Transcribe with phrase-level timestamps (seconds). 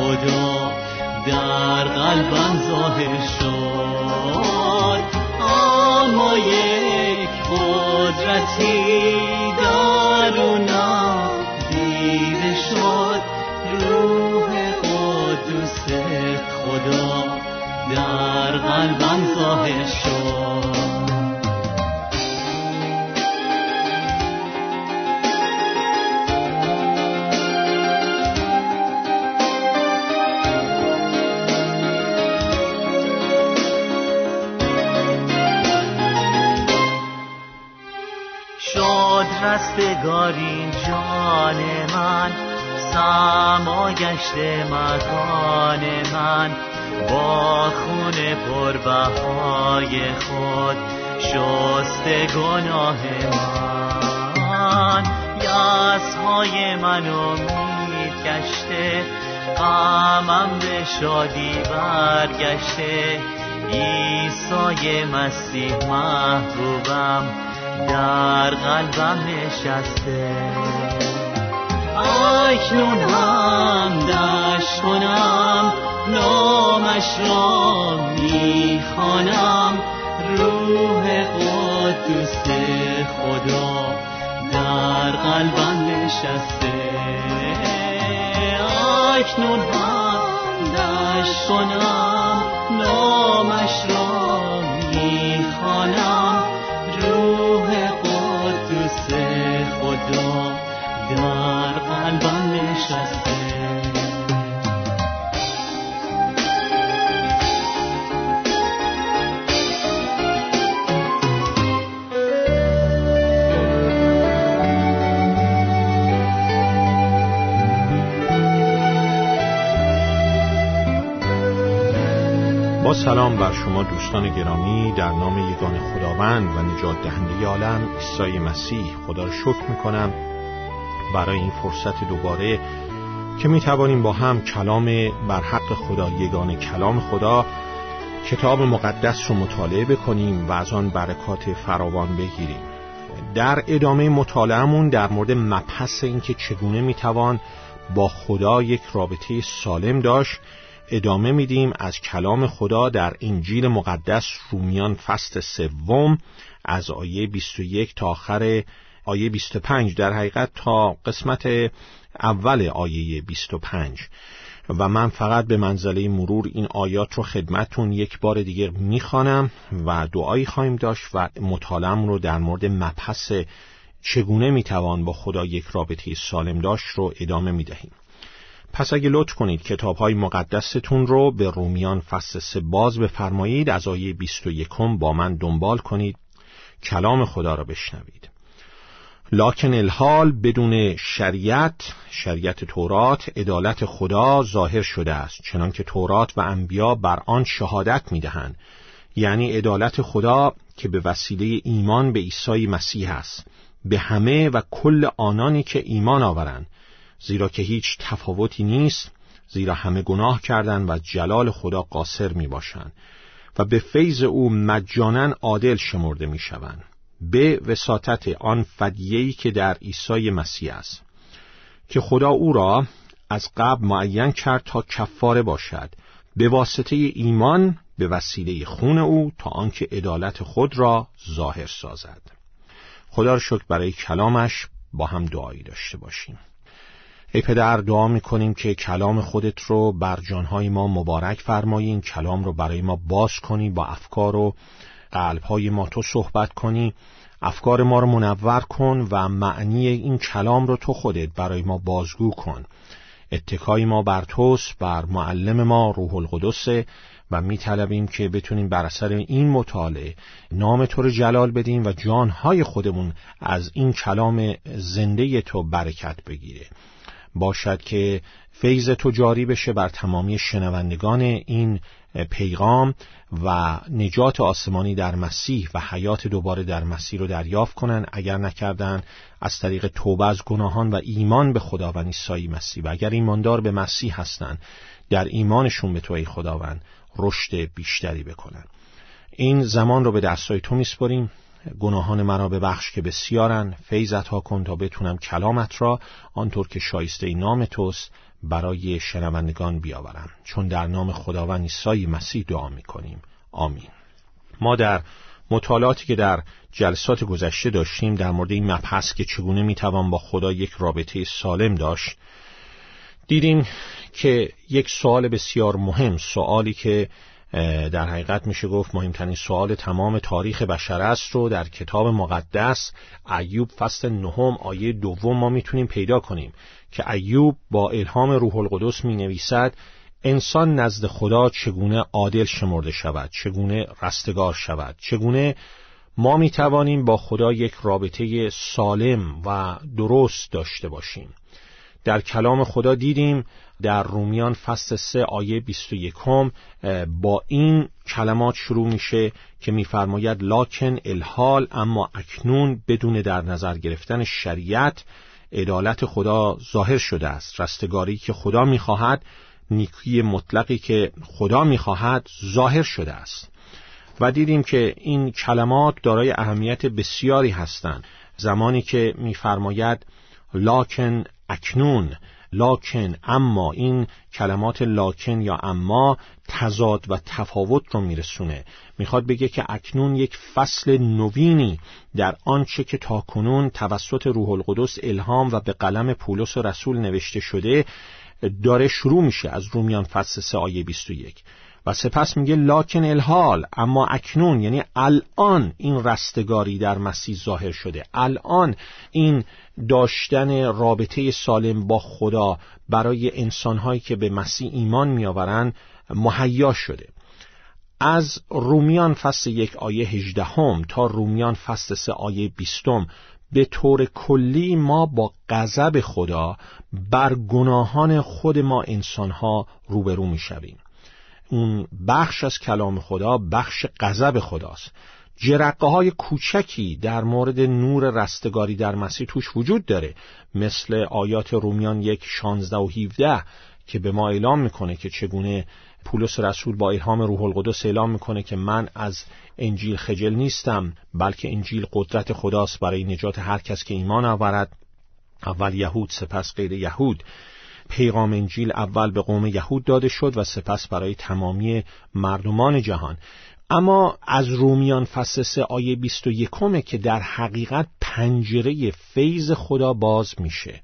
[0.00, 0.72] خدا
[1.26, 5.00] در قلبم ظاهر شد.
[5.40, 8.82] اما یک قدرتی
[9.62, 11.30] دارونا
[11.70, 13.20] دیده شد.
[13.80, 15.78] روح قدوس
[16.62, 17.24] خدا
[17.94, 20.89] در قلبم ظاهر شد.
[39.42, 41.56] رستگاری جان
[41.94, 42.30] من
[42.92, 44.34] سما گشت
[44.70, 45.80] مکان
[46.12, 46.50] من.
[47.10, 50.76] با خون پربهای خود
[51.18, 52.96] شست گناه
[54.40, 55.04] من.
[55.42, 57.36] یاس های منو
[58.24, 59.04] کشته
[59.58, 63.20] غمم به شادی برگشته.
[63.72, 67.49] ایسای مسیح محبوبم.
[67.88, 70.30] در قلبم نشسته.
[72.50, 75.72] اکنون هم دشت کنم
[76.08, 79.78] نامش را می‌خوانم.
[80.36, 82.36] روح قدوس
[83.16, 83.86] خدا
[84.52, 86.72] در قلبم نشسته.
[89.18, 90.20] اکنون هم
[90.74, 91.99] دشت کنم.
[122.94, 128.94] سلام بر شما دوستان گرامی در نام یگان خداوند و نجات دهنده عالم عیسی مسیح.
[129.06, 130.12] خدا را شکر می‌کنم
[131.14, 132.60] برای این فرصت دوباره
[133.38, 134.84] که می توانیم با هم کلام
[135.28, 137.46] بر حق خدا یگان کلام خدا
[138.30, 142.60] کتاب مقدس رو مطالعه بکنیم و از آن برکات فراوان بگیریم.
[143.34, 147.40] در ادامه مطالعهمون در مورد مبحث اینکه چگونه می‌توان
[147.94, 150.40] با خدا یک رابطه سالم داشت
[150.90, 156.18] ادامه میدیم از کلام خدا در انجیل مقدس رومیان فصل سوم
[156.64, 158.62] از آیه 21 تا آخر
[159.04, 161.70] آیه 25 در حقیقت تا قسمت
[162.20, 163.98] اول آیه 25
[164.78, 169.50] و من فقط به منزله مرور این آیات رو خدمتون یک بار دیگه می‌خوانم
[169.86, 173.32] و دعایی خواهیم داشت و مطالعم رو در مورد مبحث
[174.02, 177.90] چگونه می‌توان با خدا یک رابطه سالم داشت رو ادامه می‌دهیم.
[178.72, 183.70] پس اگه لطف کنید کتاب های مقدستون رو به رومیان فصل سه باز بفرمایید.
[183.70, 186.16] از آیه 21 با من دنبال کنید.
[186.82, 188.30] کلام خدا را بشنوید.
[189.32, 195.40] لاکن الحال بدون شریعت شریعت تورات عدالت خدا ظاهر شده است.
[195.44, 198.56] چنانکه تورات و انبیا بر آن شهادت می‌دهند.
[199.16, 203.46] یعنی عدالت خدا که به وسیله ایمان به عیسی مسیح است.
[203.84, 206.66] به همه و کل آنانی که ایمان آورند.
[207.20, 209.10] زیرا که هیچ تفاوتی نیست
[209.48, 212.92] زیرا همه گناه کردند و جلال خدا قاصر می باشند
[213.58, 216.84] و به فیض او مجانا عادل شمرده می شوند
[217.20, 221.02] به وساطت آن فدیهی که در عیسی مسیح است
[221.88, 222.86] که خدا او را
[223.30, 225.90] از قبل معین کرد تا کفاره باشد.
[226.36, 232.22] به واسطه ایمان به وسیله خون او تا آنکه عدالت خود را ظاهر سازد.
[233.10, 236.38] خدا را شکر برای کلامش با هم دعایی داشته باشیم.
[237.32, 242.44] ای پدر دعا می‌کنیم که کلام خودت رو بر جانهای ما مبارک فرمایی این کلام
[242.44, 244.54] رو برای ما باز کنی با افکار و
[245.12, 246.94] قلبهای ما تو صحبت کنی.
[247.42, 252.30] افکار ما رو منور کن و معنی این کلام رو تو خودت برای ما بازگو
[252.30, 252.64] کن.
[253.32, 256.84] اتکای ما بر توست بر معلم ما روح القدس
[257.30, 260.14] و می طلبیم که بتونیم بر اثر این مطالعه
[260.52, 266.66] نام تو رو جلال بدیم و جانهای خودمون از این کلام زنده تو برکت بگیره.
[267.34, 268.22] باشد که
[268.52, 271.80] فیض تو جاری بشه بر تمامی شنوندگان این
[272.30, 272.94] پیغام
[273.44, 279.02] و نجات آسمانی در مسیح و حیات دوباره در مسیح رو دریافت کنند اگر نکردن
[279.40, 282.84] از طریق توبه از گناهان و ایمان به خداوند عیسی مسیح.
[282.84, 284.58] و اگر ایماندار به مسیح هستند
[285.10, 286.84] در ایمانشون به تو ای خداوند
[287.18, 288.64] رشد بیشتری بکنن.
[289.36, 291.30] این زمان رو به دستای تو میسپریم.
[291.80, 293.74] گناهان مرا ببخش که بسیارن.
[293.84, 296.00] فیضت ها کن تا بتونم کلامت را
[296.34, 298.10] آنطور که شایسته نام توست
[298.42, 300.30] برای شنوندگان بیاورم.
[300.44, 303.22] چون در نام خداوند عیسی مسیح دعا می‌کنیم.
[303.52, 303.88] آمین.
[304.60, 305.02] ما در
[305.50, 306.42] مطالعاتی که در
[306.72, 311.74] جلسات گذشته داشتیم در مورد این مبحث که چگونه می‌توان با خدا یک رابطه سالم
[311.74, 312.16] داشت
[313.26, 313.66] دیدیم
[314.12, 317.08] که یک سوال بسیار مهم سوالی که
[317.92, 322.92] در حقیقت میشه گفت مهمترین سوال تمام تاریخ بشر است رو در کتاب مقدس
[323.38, 326.52] ایوب فصل نهم آیه دوم ما می‌تونیم پیدا کنیم
[326.92, 329.74] که ایوب با الهام روح القدس می نویسد
[330.24, 335.54] انسان نزد خدا چگونه عادل شمرده شود چگونه رستگار شود چگونه
[336.16, 341.34] ما می توانیم با خدا یک رابطه سالم و درست داشته باشیم.
[342.04, 343.44] در کلام خدا دیدیم
[343.82, 346.14] در رومیان فصل 3 آیه 21
[347.20, 354.24] با این کلمات شروع میشه که میفرماید لاکن الحال اما اکنون بدون در نظر گرفتن
[354.24, 355.04] شریعت
[355.52, 357.60] عدالت خدا ظاهر شده است.
[357.60, 359.24] رستگاری که خدا می‌خواهد
[359.70, 363.50] نیکی مطلقی که خدا می‌خواهد ظاهر شده است.
[364.20, 368.04] و دیدیم که این کلمات دارای اهمیت بسیاری هستند.
[368.36, 370.06] زمانی که میفرماید
[370.54, 372.16] لاکن اکنون.
[372.52, 376.16] لاکن اما این کلمات لاکن یا اما
[376.48, 378.64] تضاد و تفاوت رو میرسونه.
[378.98, 381.78] می‌خواد بگه که اکنون یک فصل نوینی
[382.16, 387.84] در آنچه که تاکنون توسط روح القدس الهام و به قلم پولس رسول نوشته شده
[388.62, 391.44] داره شروع میشه از رومیان فصل 3 آیه 21
[391.86, 398.02] و سپس میگه لاکن الحال اما اکنون یعنی الان این رستگاری در مسیح ظاهر شده.
[398.14, 398.74] الان
[399.10, 399.44] این
[399.88, 405.74] داشتن رابطه سالم با خدا برای انسانهایی که به مسیح ایمان میآورند
[406.10, 407.08] مهیا شده.
[408.00, 413.06] از رومیان فصل یک آیه هجدهم تا رومیان فصل سه آیه بیستم
[413.52, 416.56] به طور کلی ما با غضب خدا
[417.10, 420.76] بر گناهان خود ما انسانها روبرو می‌شویم.
[421.50, 424.92] اون بخش از کلام خدا بخش غضب خداست.
[425.36, 430.14] جرقه های کوچکی در مورد نور رستگاری در مسیح توش وجود داره.
[430.54, 433.42] مثل آیات رومیان یک شانزده و هیوده
[433.86, 435.66] که به ما اعلام می‌کنه که چگونه
[436.04, 439.24] پولس رسول با الهام روح القدس اعلام می‌کنه که من از
[439.58, 444.72] انجیل خجل نیستم بلکه انجیل قدرت خداست برای نجات هر کس که ایمان آورد.
[445.46, 447.24] اول یهود سپس غیر یهود.
[447.90, 451.84] پیغام انجیل اول به قوم یهود داده شد و سپس برای تمامی
[452.14, 453.16] مردمان جهان.
[453.70, 456.50] اما از رومیان فصل سه آیه 21
[456.86, 460.80] که در حقیقت پنجره فیض خدا باز میشه.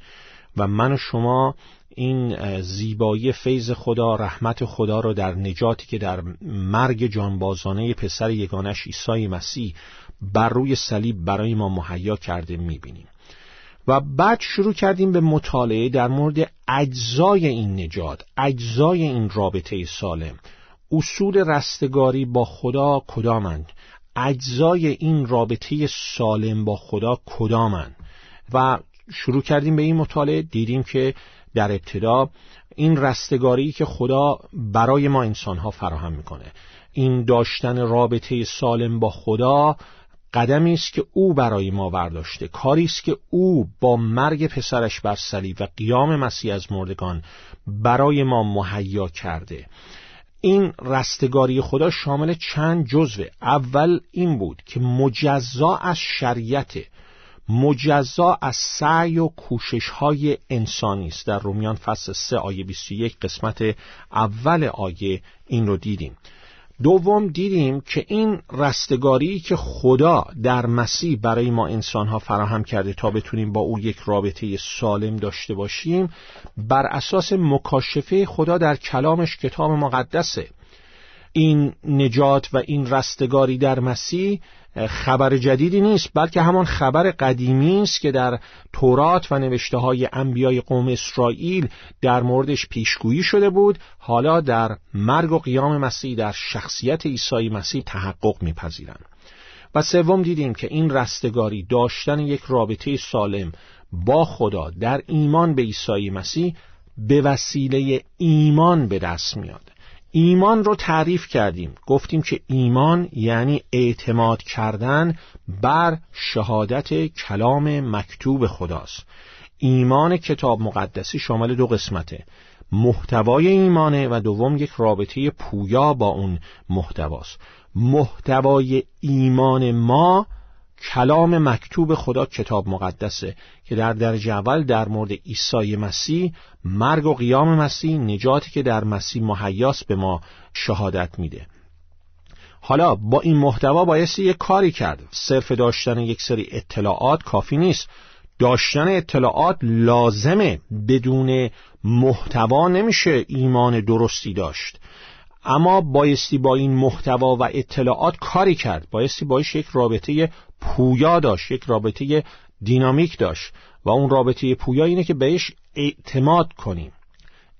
[0.56, 1.54] و من و شما
[1.94, 8.86] این زیبایی فیض خدا رحمت خدا را در نجاتی که در مرگ جانبازانه پسر یگانش
[8.86, 9.74] عیسی مسیح
[10.32, 13.06] بر روی صلیب برای ما مهیا کرده می‌بینیم.
[13.88, 20.38] و بعد شروع کردیم به مطالعه در مورد اجزای این نجات اجزای این رابطه سالم.
[20.92, 23.72] اصول رستگاری با خدا کدامند؟
[24.16, 27.96] اجزای این رابطه سالم با خدا کدامند؟
[28.52, 28.78] و
[29.12, 31.14] شروع کردیم به این مطالعه دیدیم که
[31.54, 32.30] در ابتدا
[32.76, 36.52] این رستگاری که خدا برای ما انسانها فراهم می‌کنه.
[36.92, 39.76] این داشتن رابطه سالم با خدا
[40.36, 42.48] قدمی است که او برای ما برداشته.
[42.48, 47.22] کاری است که او با مرگ پسرش بر صلیب و قیام مسیح از مردگان
[47.66, 49.66] برای ما مهیا کرده.
[50.40, 53.26] این رستگاری خدا شامل چند جزوه.
[53.42, 56.78] اول این بود که مجزا از شریعت
[57.48, 61.26] مجزا از سعی و کوشش های انسانی است.
[61.26, 63.76] در رومیان فصل 3 آیه 21 قسمت
[64.12, 66.16] اول آیه این رو دیدیم.
[66.82, 73.10] دوم دیدیم که این رستگاری که خدا در مسیح برای ما انسانها فراهم کرده تا
[73.10, 76.08] بتونیم با او یک رابطه سالم داشته باشیم
[76.56, 80.48] بر اساس مکاشفه خدا در کلامش کتاب مقدسه.
[81.36, 84.40] این نجات و این رستگاری در مسیح
[84.88, 88.38] خبر جدیدی نیست بلکه همان خبر قدیمی است که در
[88.72, 91.68] تورات و نوشته های انبیای قوم اسرائیل
[92.02, 93.78] در موردش پیشگویی شده بود.
[93.98, 99.04] حالا در مرگ و قیام مسیح در شخصیت عیسی مسیح تحقق میپذیرند.
[99.74, 103.52] و سوم دیدیم که این رستگاری داشتن یک رابطه سالم
[103.92, 106.54] با خدا در ایمان به عیسی مسیح
[106.98, 109.75] به وسیله ایمان به دست میاد.
[110.18, 111.74] ایمان رو تعریف کردیم.
[111.86, 115.18] گفتیم که ایمان یعنی اعتماد کردن
[115.62, 119.06] بر شهادت کلام مکتوب خداست.
[119.58, 122.24] ایمان کتاب مقدسی شامل دو قسمته.
[122.72, 127.40] محتوای ایمانه و دوم یک رابطه پویا با اون محتواست.
[127.74, 130.26] محتوای ایمان ما
[130.82, 136.32] کلام مکتوب خدا کتاب مقدسه که در درجه اول در مورد عیسی مسیح
[136.64, 140.20] مرگ و قیام مسیح نجاتی که در مسیح مهیاس به ما
[140.54, 141.46] شهادت میده.
[142.60, 145.02] حالا با این محتوا بایستی یک کاری کرد.
[145.10, 147.88] صرف داشتن یک سری اطلاعات کافی نیست.
[148.38, 150.60] داشتن اطلاعات لازمه.
[150.88, 151.50] بدون
[151.84, 154.78] محتوا نمیشه ایمان درستی داشت.
[155.44, 158.86] اما بایستی با این محتوا و اطلاعات کاری کرد.
[158.90, 160.30] بایستی باش یک رابطه
[160.60, 162.24] پویا داشت یک رابطه
[162.62, 163.52] دینامیک داشت
[163.84, 166.92] و اون رابطه پویا اینه که بهش اعتماد کنیم.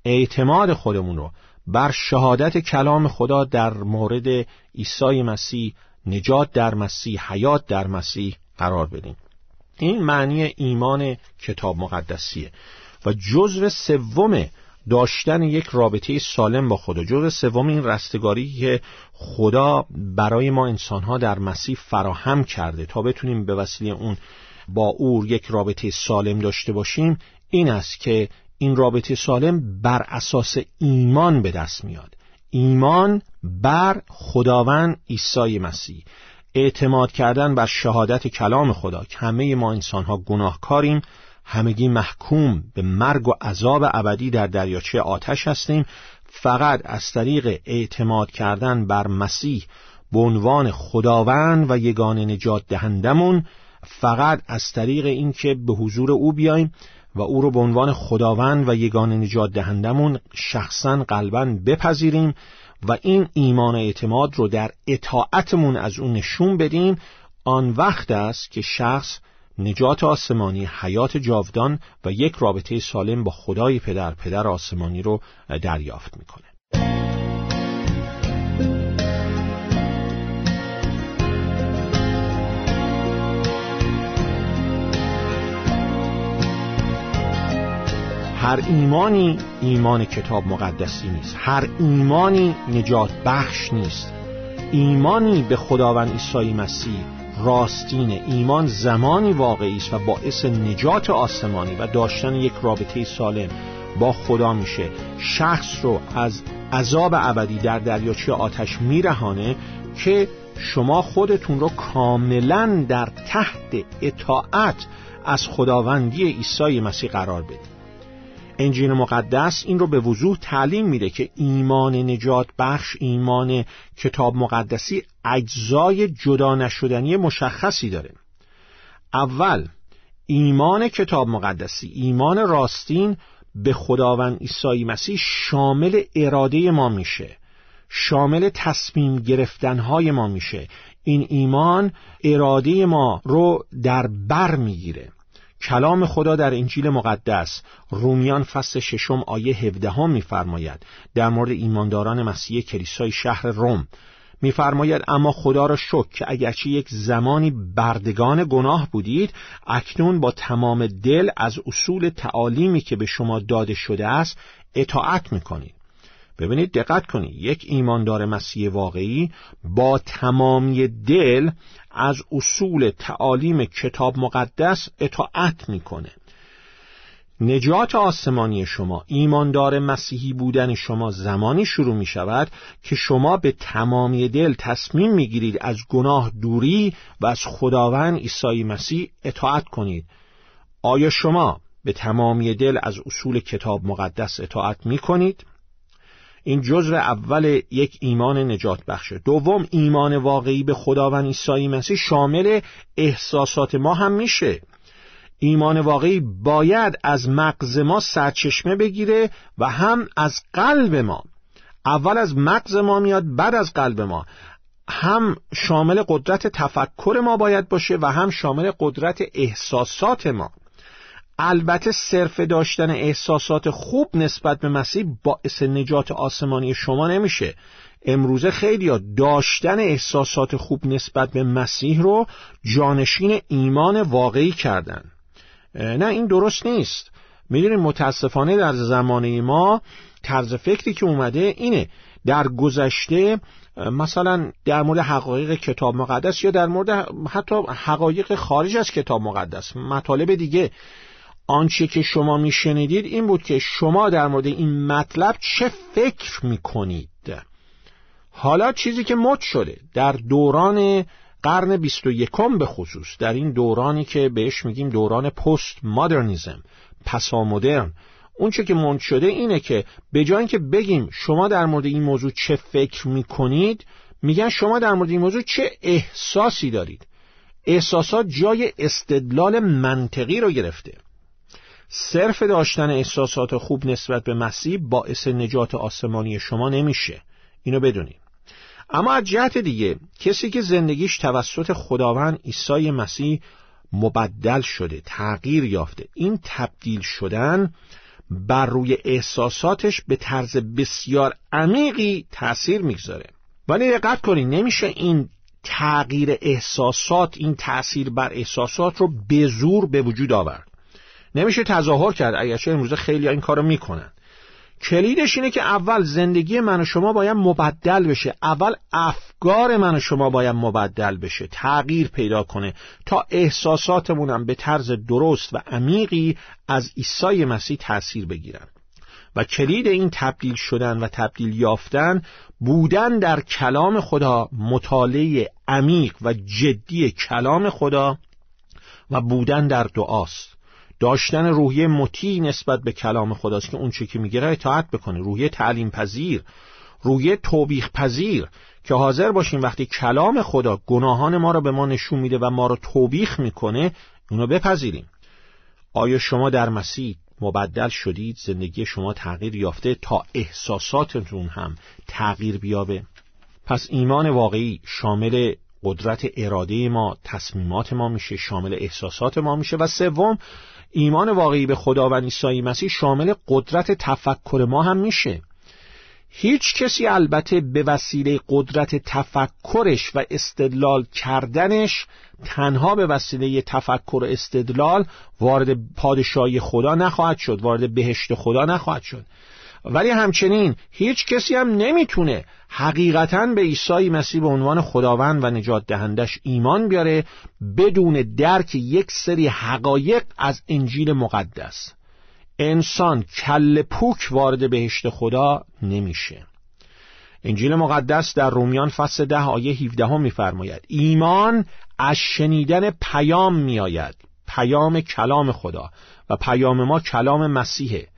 [0.05, 1.31] اعتماد خودمون رو
[1.67, 5.75] بر شهادت کلام خدا در مورد عیسی مسیح
[6.07, 9.17] نجات در مسیح حیات در مسیح قرار بدیم.
[9.79, 12.53] این معنی ایمان کتاب مقدسیه.
[13.07, 14.47] و جزو سوم
[14.91, 17.05] داشتن یک رابطه سالم با خدا.
[17.05, 18.81] جزء سوم این رستگاری که
[19.13, 22.87] خدا برای ما انسانها در مسیح فراهم کرده.
[22.87, 24.17] تا بتونیم به وسیله اون
[24.69, 27.19] با او یک رابطه سالم داشته باشیم
[27.51, 28.29] این است که
[28.59, 32.15] این رابطه سالم بر اساس ایمان به دست میاد.
[32.51, 36.05] ایمان بر خداوند عیسی مسیح.
[36.55, 41.03] اعتماد کردن بر شهادت کلام خدا که همه ما انسانها گناهکاریم.
[41.49, 45.85] همگی محکوم به مرگ و عذاب ابدی در دریاچه آتش هستیم.
[46.25, 49.65] فقط از طریق اعتماد کردن بر مسیح
[50.13, 53.47] به عنوان خداوند و یگان نجات دهندمون
[53.87, 56.73] فقط از طریق اینکه به حضور او بیایم
[57.15, 62.35] و او رو به عنوان خداوند و یگان نجات دهندمون شخصا قلبا بپذیریم
[62.89, 66.97] و این ایمان و اعتماد رو در اطاعتمون از اون نشون بدیم.
[67.45, 69.19] آن وقت است که شخص
[69.59, 75.21] نجات آسمانی حیات جاودان و یک رابطه سالم با خدای پدر پدر آسمانی رو
[75.63, 76.45] دریافت می‌کنه.
[88.37, 91.37] هر ایمانی ایمان کتاب مقدسی نیست.
[91.39, 94.13] هر ایمانی نجات بخش نیست.
[94.73, 101.87] ایمانی به خداوند عیسی مسیح راستین ایمان زمانی واقعی است و باعث نجات آسمانی و
[101.87, 103.49] داشتن یک رابطه سالم
[103.99, 104.89] با خدا میشه.
[105.19, 109.57] شخص رو از عذاب ابدی در دریاچه آتش میرهانه
[110.05, 110.29] که
[110.59, 114.87] شما خودتون رو کاملا در تحت اطاعت
[115.25, 117.76] از خداوندی عیسی مسیح قرار بدید.
[118.59, 123.65] انجیل مقدس این رو به وضوح تعلیم میده که ایمان نجات بخش ایمان
[123.97, 128.11] کتاب مقدسی اجزای جدا نشدنی مشخصی داره.
[129.15, 129.67] اول
[130.27, 133.17] ایمان کتاب مقدسی ایمان راستین
[133.55, 137.37] به خداوند عیسی مسیح شامل اراده ما میشه.
[137.89, 140.69] شامل تصمیم گرفتنهای ما میشه.
[141.05, 141.93] این ایمان
[142.25, 145.13] اراده ما رو در بر می‌گیره.
[145.63, 150.87] کلام خدا در انجیل مقدس رومیان فصل ششم آیه هفدهم میفرماید.
[151.15, 153.89] در مورد ایمانداران مسیح کلیسای شهر روم
[154.43, 159.35] میفرماید اما خدا را شکر که اگرچه یک زمانی بردگان گناه بودید
[159.67, 164.39] اکنون با تمام دل از اصول تعالیمی که به شما داده شده است
[164.75, 165.76] اطاعت می‌کنید.
[166.39, 167.35] ببینید دقت کنید.
[167.35, 169.31] یک ایماندار مسیح واقعی
[169.65, 171.51] با تمامی دل
[171.91, 176.11] از اصول تعالیم کتاب مقدس اطاعت می‌کنه.
[177.41, 182.51] نجات آسمانی شما ایماندار مسیحی بودن شما زمانی شروع می شود
[182.83, 188.65] که شما به تمامی دل تصمیم می گیرید از گناه دوری و از خداوند عیسی
[188.65, 190.05] مسیح اطاعت کنید.
[190.83, 195.45] آیا شما به تمامی دل از اصول کتاب مقدس اطاعت می کنید؟
[196.47, 202.61] این جزر اول یک ایمان نجات بخشه دوم ایمان واقعی به خداوند عیسی مسیح شامل
[202.97, 204.61] احساسات ما هم میشه.
[205.39, 211.23] ایمان واقعی باید از مغز ما سرچشمه بگیره و هم از قلب ما.
[211.87, 214.27] اول از مغز ما میاد بعد از قلب ما.
[214.89, 220.51] هم شامل قدرت تفکر ما باید باشه و هم شامل قدرت احساسات ما.
[221.39, 227.55] البته صرف داشتن احساسات خوب نسبت به مسیح باعث نجات آسمانی شما نمیشه.
[228.07, 232.27] امروزه خیلی داشتن احساسات خوب نسبت به مسیح رو
[232.77, 235.05] جانشین ایمان واقعی کردن.
[235.75, 237.11] نه این درست نیست.
[237.51, 239.83] می‌دونیم متاسفانه در زمانه ما
[240.23, 241.89] طرز فکری که اومده اینه.
[242.27, 243.41] در گذشته
[243.77, 249.77] مثلا در مورد حقایق کتاب مقدس یا در مورد حتی حقایق خارج از کتاب مقدس
[249.77, 250.71] مطالب دیگه.
[251.47, 257.09] آنچه که شما میشنیدید این بود که شما در مورد این مطلب چه فکر می‌کنید.
[258.31, 261.05] حالا چیزی که مد شده در دوران
[261.43, 266.63] قرن بیست و یکم به خصوص در این دورانی که بهش میگیم دوران پست مدرنیزم
[267.05, 267.93] پسا مدرن
[268.39, 272.31] اون که مند شده اینه که به جای اینکه بگیم شما در مورد این موضوع
[272.31, 273.87] چه فکر می‌کنید
[274.23, 277.07] میگن شما در مورد این موضوع چه احساسی دارید.
[277.67, 280.93] احساسات جای استدلال منطقی رو گرفته.
[281.89, 287.23] صرف داشتن احساسات خوب نسبت به مسیح باعث نجات آسمانی شما نمیشه.
[287.63, 288.21] اینو بدونید
[288.91, 293.41] اما از جهت دیگه کسی که زندگیش توسط خداوند عیسی مسیح
[293.93, 297.75] مبدل شده تغییر یافته این تبدیل شدن
[298.31, 303.27] بر روی احساساتش به طرز بسیار عمیقی تأثیر می‌گذاره.
[303.69, 305.29] ولی دقت کنید نمیشه این
[305.65, 310.69] تغییر احساسات این تأثیر بر احساسات رو به زور به وجود آورد.
[311.37, 312.35] نمیشه تظاهر کرد.
[312.39, 314.11] اگرچه امروز خیلی این کارو می‌کنن.
[314.83, 318.35] کلیدش اینه که اول زندگی من و شما باید مبدل بشه.
[318.43, 321.49] اول افکار من و شما باید مبدل بشه.
[321.53, 322.75] تغییر پیدا کنه.
[323.07, 326.37] تا احساساتمونم به طرز درست و عمیقی
[326.69, 328.67] از عیسی مسیح تاثیر بگیرن.
[329.37, 332.23] و کلید این تبدیل شدن و تبدیل یافتن
[332.61, 338.19] بودن در کلام خدا مطالعه عمیق و جدی کلام خدا
[339.11, 340.56] و بودن در دعاست.
[341.01, 345.19] داشتن روحیه مطیع نسبت به کلام خداست که اون چه که میگه اطاعت بکنه.
[345.19, 346.43] روحیه تعلیم پذیر
[347.03, 348.47] روحیه توبیخ پذیر
[348.85, 352.67] که حاضر باشیم وقتی کلام خدا گناهان ما را به ما نشون میده و ما
[352.67, 353.93] را توبیخ می‌کنه
[354.31, 355.07] اونو بپذیریم.
[355.93, 361.75] آیا شما در مسیح مبدل شدید؟ زندگی شما تغییر یافته تا احساساتتون هم
[362.07, 363.03] تغییر بیابه؟
[363.67, 369.77] پس ایمان واقعی شامل قدرت اراده ما تصمیمات ما میشه شامل احساسات ما میشه.
[369.77, 370.39] و سوم
[370.99, 375.43] ایمان واقعی به خدا و عیسی مسیح شامل قدرت تفکر ما هم میشه.
[376.29, 382.07] هیچ کسی البته به وسیله قدرت تفکرش و استدلال کردنش
[382.45, 385.05] تنها به وسیله تفکر و استدلال
[385.41, 389.25] وارد پادشاهی خدا نخواهد شد وارد بهشت خدا نخواهد شد.
[389.87, 395.87] ولی همچنین هیچ کسی هم نمی‌تونه حقیقتا به عیسی مسیح به عنوان خداوند و نجات
[395.87, 397.25] دهندش ایمان بیاره
[397.79, 401.93] بدون درک یک سری حقایق از انجیل مقدس.
[402.59, 406.47] انسان کل پوک وارد بهشت خدا نمیشه.
[407.45, 411.65] انجیل مقدس در رومیان فصل ده آیه 17 هم میفرماید ایمان
[411.99, 414.15] از شنیدن پیام میآید
[414.49, 415.91] پیام کلام خدا
[416.31, 418.09] و پیام ما کلام مسیحه.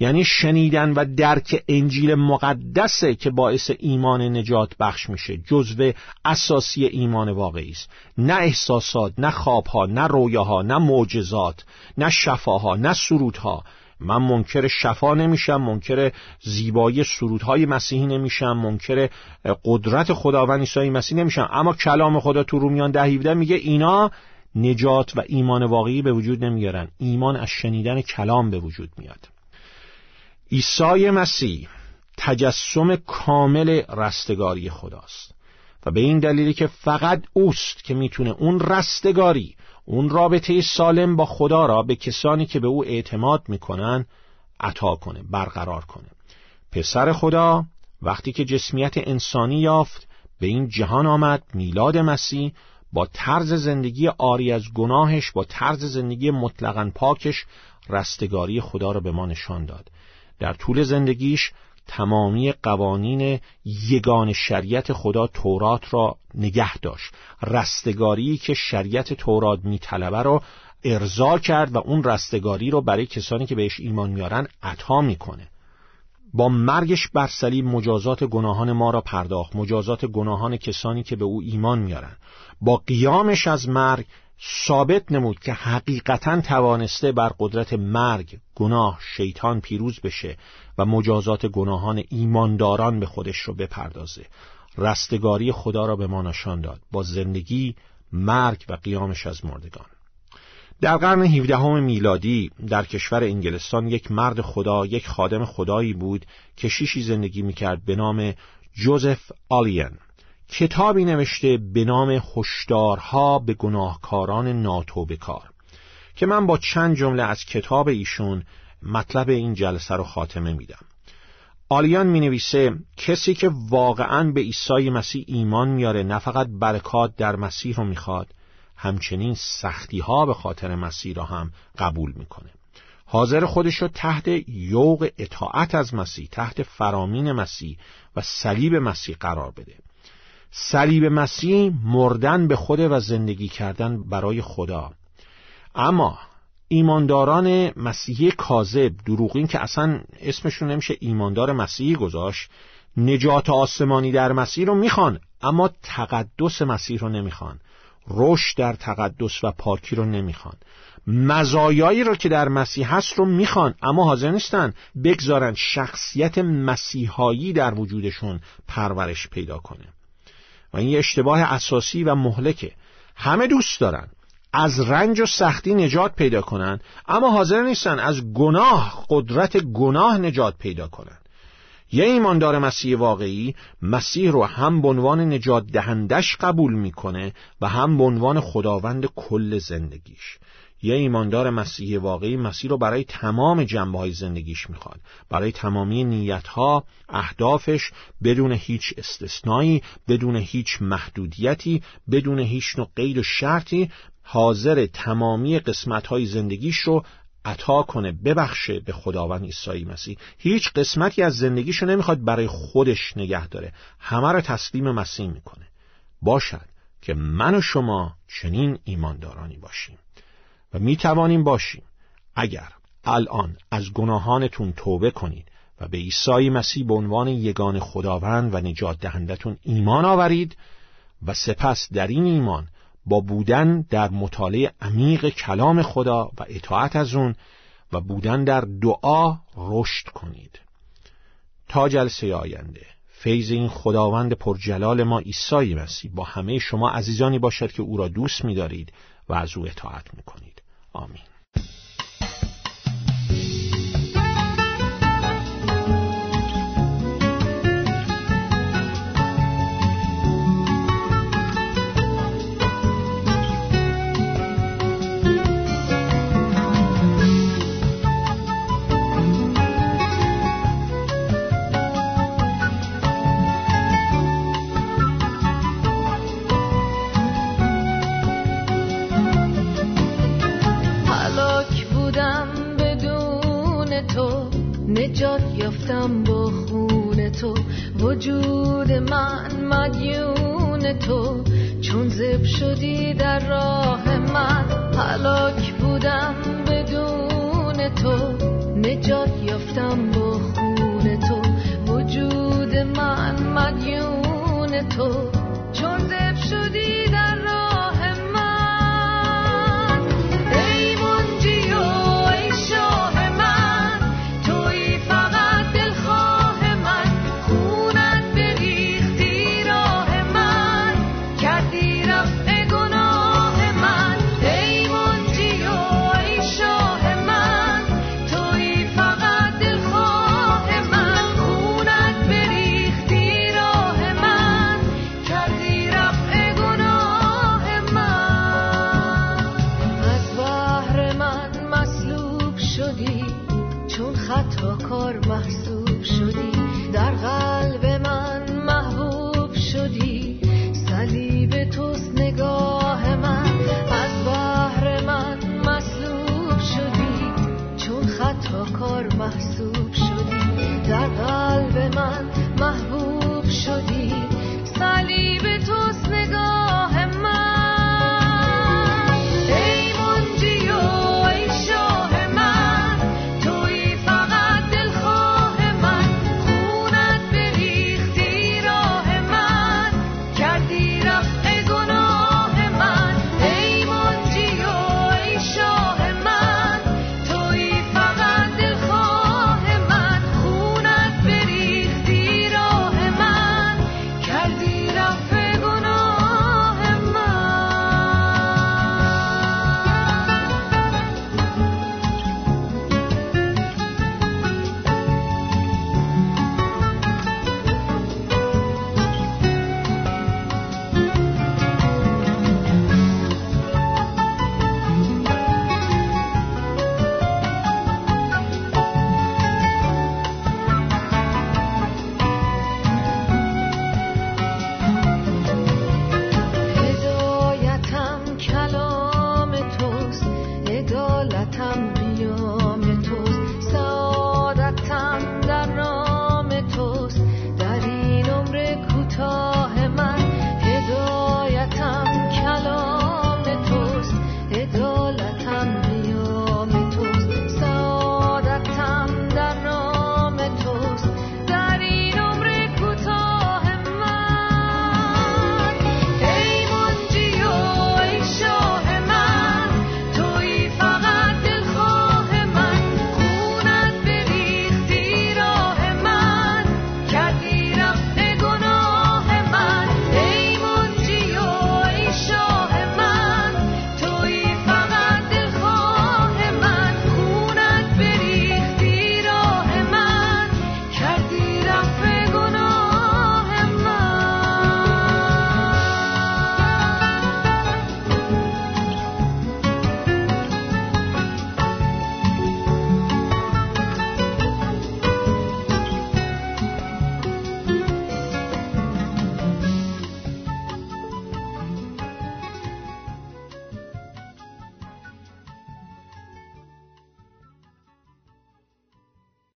[0.00, 5.92] یعنی شنیدن و درک انجیل مقدسه که باعث ایمان نجات بخش میشه جزو
[6.24, 7.90] اساسی ایمان واقعی است.
[8.18, 11.64] نه احساسات نه خوابها نه رویاها نه معجزات
[11.98, 13.64] نه شفاها نه سرودها.
[14.00, 19.08] من منکر شفا نمیشم منکر زیبایی سرودهای مسیحی نمیشم منکر
[19.64, 21.48] قدرت خداوند عیسی مسیح نمیشم.
[21.52, 24.10] اما کلام خدا تو رومیان ده میگه اینا
[24.54, 26.88] نجات و ایمان واقعی به وجود نمیارن.
[26.98, 29.37] ایمان از شنیدن کلام به وجود میاد.
[30.52, 31.68] عیسی مسیح
[32.16, 35.34] تجسم کامل رستگاری خداست.
[35.86, 41.26] و به این دلیلی که فقط اوست که می‌تونه اون رستگاری اون رابطه سالم با
[41.26, 44.06] خدا را به کسانی که به او اعتماد می‌کنن
[44.60, 46.08] عطا کنه برقرار کنه.
[46.72, 47.64] پسر خدا
[48.02, 50.08] وقتی که جسمیت انسانی یافت
[50.40, 52.52] به این جهان آمد میلاد مسیح
[52.92, 57.46] با طرز زندگی آری از گناهش با طرز زندگی مطلقا پاکش
[57.88, 59.90] رستگاری خدا را به ما نشان داد.
[60.38, 61.52] در طول زندگیش
[61.86, 67.12] تمامی قوانین یگان شریعت خدا تورات را نگه داشت.
[67.42, 70.42] رستگاری که شریعت تورات میطلبه را
[70.84, 75.48] ارضا کرد و اون رستگاری رو برای کسانی که بهش ایمان میارن عطا می‌کنه.
[76.34, 77.30] با مرگش بر
[77.62, 82.16] مجازات گناهان ما را پرداخت مجازات گناهان کسانی که به او ایمان میارن.
[82.60, 84.04] با قیامش از مرگ
[84.66, 90.36] ثابت نمود که حقیقتا توانسته بر قدرت مرگ گناه شیطان پیروز بشه
[90.78, 94.26] و مجازات گناهان ایمانداران به خودش رو بپردازه.
[94.78, 96.80] رستگاری خدا را به ما نشان داد.
[96.92, 97.74] با زندگی
[98.12, 99.86] مرگ و قیامش از مردگان.
[100.80, 106.68] در قرن 17 میلادی در کشور انگلستان یک مرد خدا یک خادم خدایی بود که
[106.68, 108.34] شیشی زندگی می‌کرد به نام
[108.74, 109.90] جوزف آلین.
[110.48, 115.50] کتابی نوشته به نام هشدارها به گناهکاران ناتوبه کار
[116.16, 118.42] که من با چند جمله از کتاب ایشون
[118.82, 120.78] مطلب این جلسه رو خاتمه میدم.
[121.68, 127.36] آلیان می نویسه کسی که واقعا به عیسی مسیح ایمان میاره نه فقط برکات در
[127.36, 128.26] مسیح رو می‌خواد
[128.76, 132.50] همچنین سختی ها به خاطر مسیح را هم قبول می‌کنه.
[133.06, 137.78] حاضر خودش رو تحت یوق اطاعت از مسیح تحت فرامین مسیح
[138.16, 139.74] و صلیب مسیح قرار بده.
[140.50, 144.92] صلیب مسیح مردن به خود و زندگی کردن برای خدا.
[145.74, 146.18] اما
[146.68, 152.50] ایمانداران مسیحی کاذب دروغین که اصلا اسمشون نمیشه ایماندار مسیحی گذاشت
[152.96, 157.60] نجات آسمانی در مسیح رو می‌خوان اما تقدس مسیح رو نمی‌خوان.
[158.10, 160.54] رشد در تقدس و پاکی رو نمی‌خوان.
[161.06, 167.74] مزایایی رو که در مسیح هست رو می‌خوان اما حاضر نیستن بگذارن شخصیت مسیحایی در
[167.74, 169.84] وجودشون پرورش پیدا کنه.
[170.72, 172.72] و این یه اشتباه اساسی و مهلکه.
[173.16, 174.08] همه دوست دارن.
[174.52, 176.80] از رنج و سختی نجات پیدا کنن.
[177.08, 181.18] اما حاضر نیستن از گناه قدرت گناه نجات پیدا کنن.
[181.92, 187.98] یه ایماندار مسیح واقعی مسیح رو هم به عنوان نجات دهندش قبول می‌کنه و هم
[187.98, 190.38] به عنوان خداوند کل زندگیش.
[190.82, 195.00] یه ایماندار مسیحی واقعی مسیح رو برای تمام جنبه های زندگیش می‌خواد.
[195.28, 197.90] برای تمامی نیتها اهدافش
[198.24, 203.90] بدون هیچ استثنایی بدون هیچ محدودیتی بدون هیچ نوع قید و شرطی
[204.22, 207.04] حاضر تمامی قسمت های زندگیش رو
[207.44, 210.16] عطا کنه ببخشه به خداوند عیسی مسیح.
[210.38, 213.72] هیچ قسمتی از زندگیشو نمی‌خواد برای خودش نگه داره.
[213.98, 215.66] همه رو تسلیم مسیح می‌کنه.
[216.22, 216.68] باشد
[217.02, 219.98] که من و شما چنین ایماندارانی باشیم.
[220.74, 221.82] و می‌توانیم باشیم.
[222.34, 222.68] اگر
[223.04, 225.48] الان از گناهانتون توبه کنید
[225.80, 230.56] و به عیسی مسیح به عنوان یگان خداوند و نجات دهندتون ایمان آورید
[231.26, 232.68] و سپس در این ایمان
[233.06, 237.34] با بودن در مطالعه عمیق کلام خدا و اطاعت از اون
[237.92, 240.60] و بودن در دعا رشد کنید.
[241.68, 247.72] تا جلسه آینده فیض این خداوند پرجلال ما عیسی مسیح با همه شما عزیزانی باشد
[247.72, 248.92] که او را دوست می‌دارید
[249.28, 250.62] و از او اطاعت می‌کنید.
[250.92, 251.22] آمین.
[358.50, 362.30] تا کار محسوب شدی در قلب من